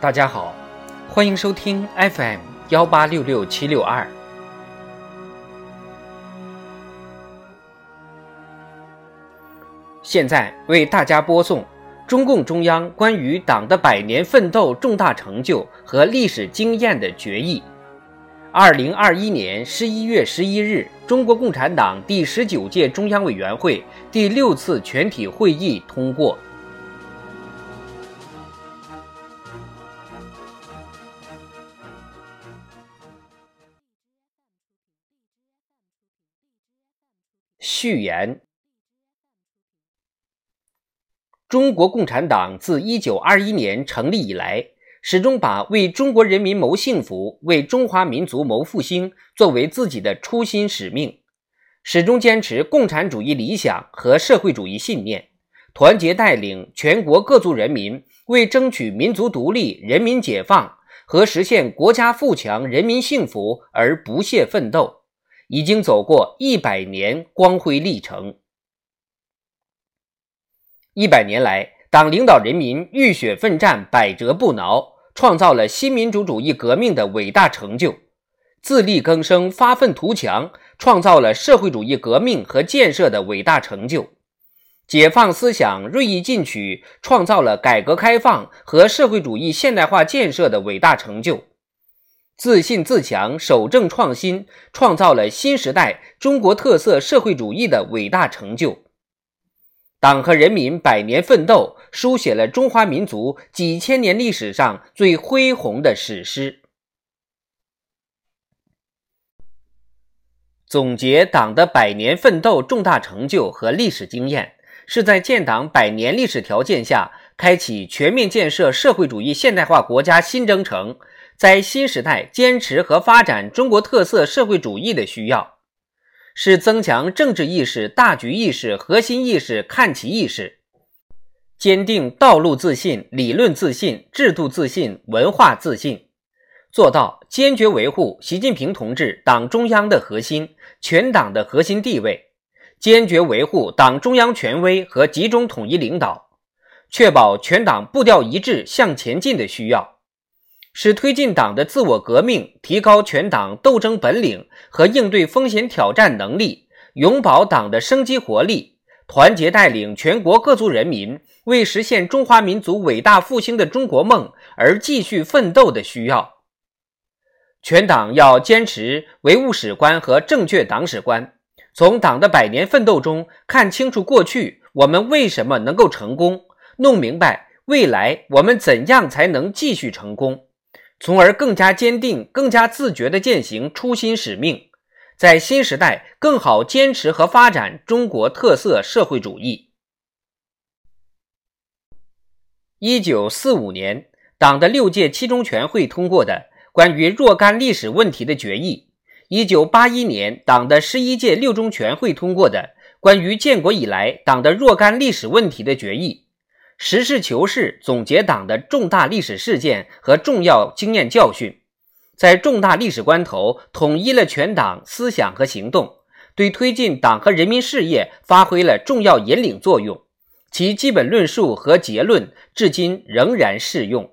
[0.00, 0.54] 大家好，
[1.08, 2.38] 欢迎收听 FM
[2.68, 4.06] 幺八六六七六二。
[10.00, 11.64] 现在为大家播送
[12.06, 17.60] 中共中央关于党的百年奋斗重大成就和历史经验的决议。
[18.52, 26.38] 二零二一年十一月十一日，中国共产党第十九届中央委员会第六次全体会议通过。
[37.70, 38.40] 序言：
[41.50, 44.68] 中国共产党自一九二一年成立以来，
[45.02, 51.20] 始终把为中国人民谋幸福、为中华民族谋复兴作为自己的初心使命，
[51.82, 55.28] 始终坚持共产主义理想和社会主义信念，
[55.74, 64.97] 团结带领全国各族人民为争取民族独立、人民解放和实现国家富强、人民幸福而不懈奋斗。
[65.48, 68.36] 已经走过一百年光辉历程。
[70.94, 77.98] 一百年来，党领导人民浴血奋战、百折不挠，创造了新民主主义革命的伟大成就；
[78.60, 84.08] 自力更生、发愤图强，创造了社会主义革命和建设的伟大成就；
[84.86, 91.44] 解放思想锐意进取，创造了改革开放和社会主义现代化建设的伟大成就。
[92.38, 98.84] 自信自强，守正创新，创造了新时代中国特色社会主义的伟大成就。
[99.98, 106.60] 党和人民百年奋斗，书写了中华民族几千年历史上最恢宏的史诗。
[110.64, 114.52] 总结党的百年奋斗重大成就和历史经验，
[114.86, 121.00] 是在建党百年历史条件下，开启全面建设社会主义现代化国家新征程。
[121.38, 125.58] 在新时代坚持和发展中国特色社会主义的需要，
[126.34, 130.58] 是增强政治意识、大局意识、核心意识、看齐意识，
[131.56, 136.08] 坚定道路自信、理论自信、制度自信、文化自信，
[136.72, 142.32] 做到坚决维护习近平同志党中央的核心、全党的核心地位，
[142.80, 146.30] 坚决维护党中央权威和集中统一领导，
[146.90, 149.97] 确保全党步调一致向前进的需要。
[150.80, 158.78] 是推进党的自我革命，提高全党斗争本领和应对风险挑战能力，永葆党的生机活力，
[159.08, 166.34] 团结带领全国各族人民为实现中华民族伟大复兴的中国梦而继续奋斗的需要。
[167.60, 171.32] 全党要坚持唯物史观和正确党史观，
[171.74, 176.42] 从党的百年奋斗中看清楚过去我们为什么能够成功，
[176.76, 180.44] 弄明白未来我们怎样才能继续成功。
[181.00, 184.68] 从而更加坚定、更加自觉地践行初心使命，
[185.16, 189.70] 在新时代更好坚持和发展中国特色社会主义。
[192.80, 198.88] 一九四五年，党的六届七中全会通过的关于若干历史问题的决议；
[199.28, 206.27] 一九八一年，党的十一届六中全会通过的关于建国以来党的若干历史问题的决议。
[206.80, 211.60] 实事求是总结党的重大历史事件和重要经验教训，
[212.16, 215.96] 在重大历史关头统一了全党思想和行动，
[216.36, 220.00] 对推进党和人民事业发挥了重要引领作用，
[220.52, 224.12] 其基本论述和结论至今仍然适用。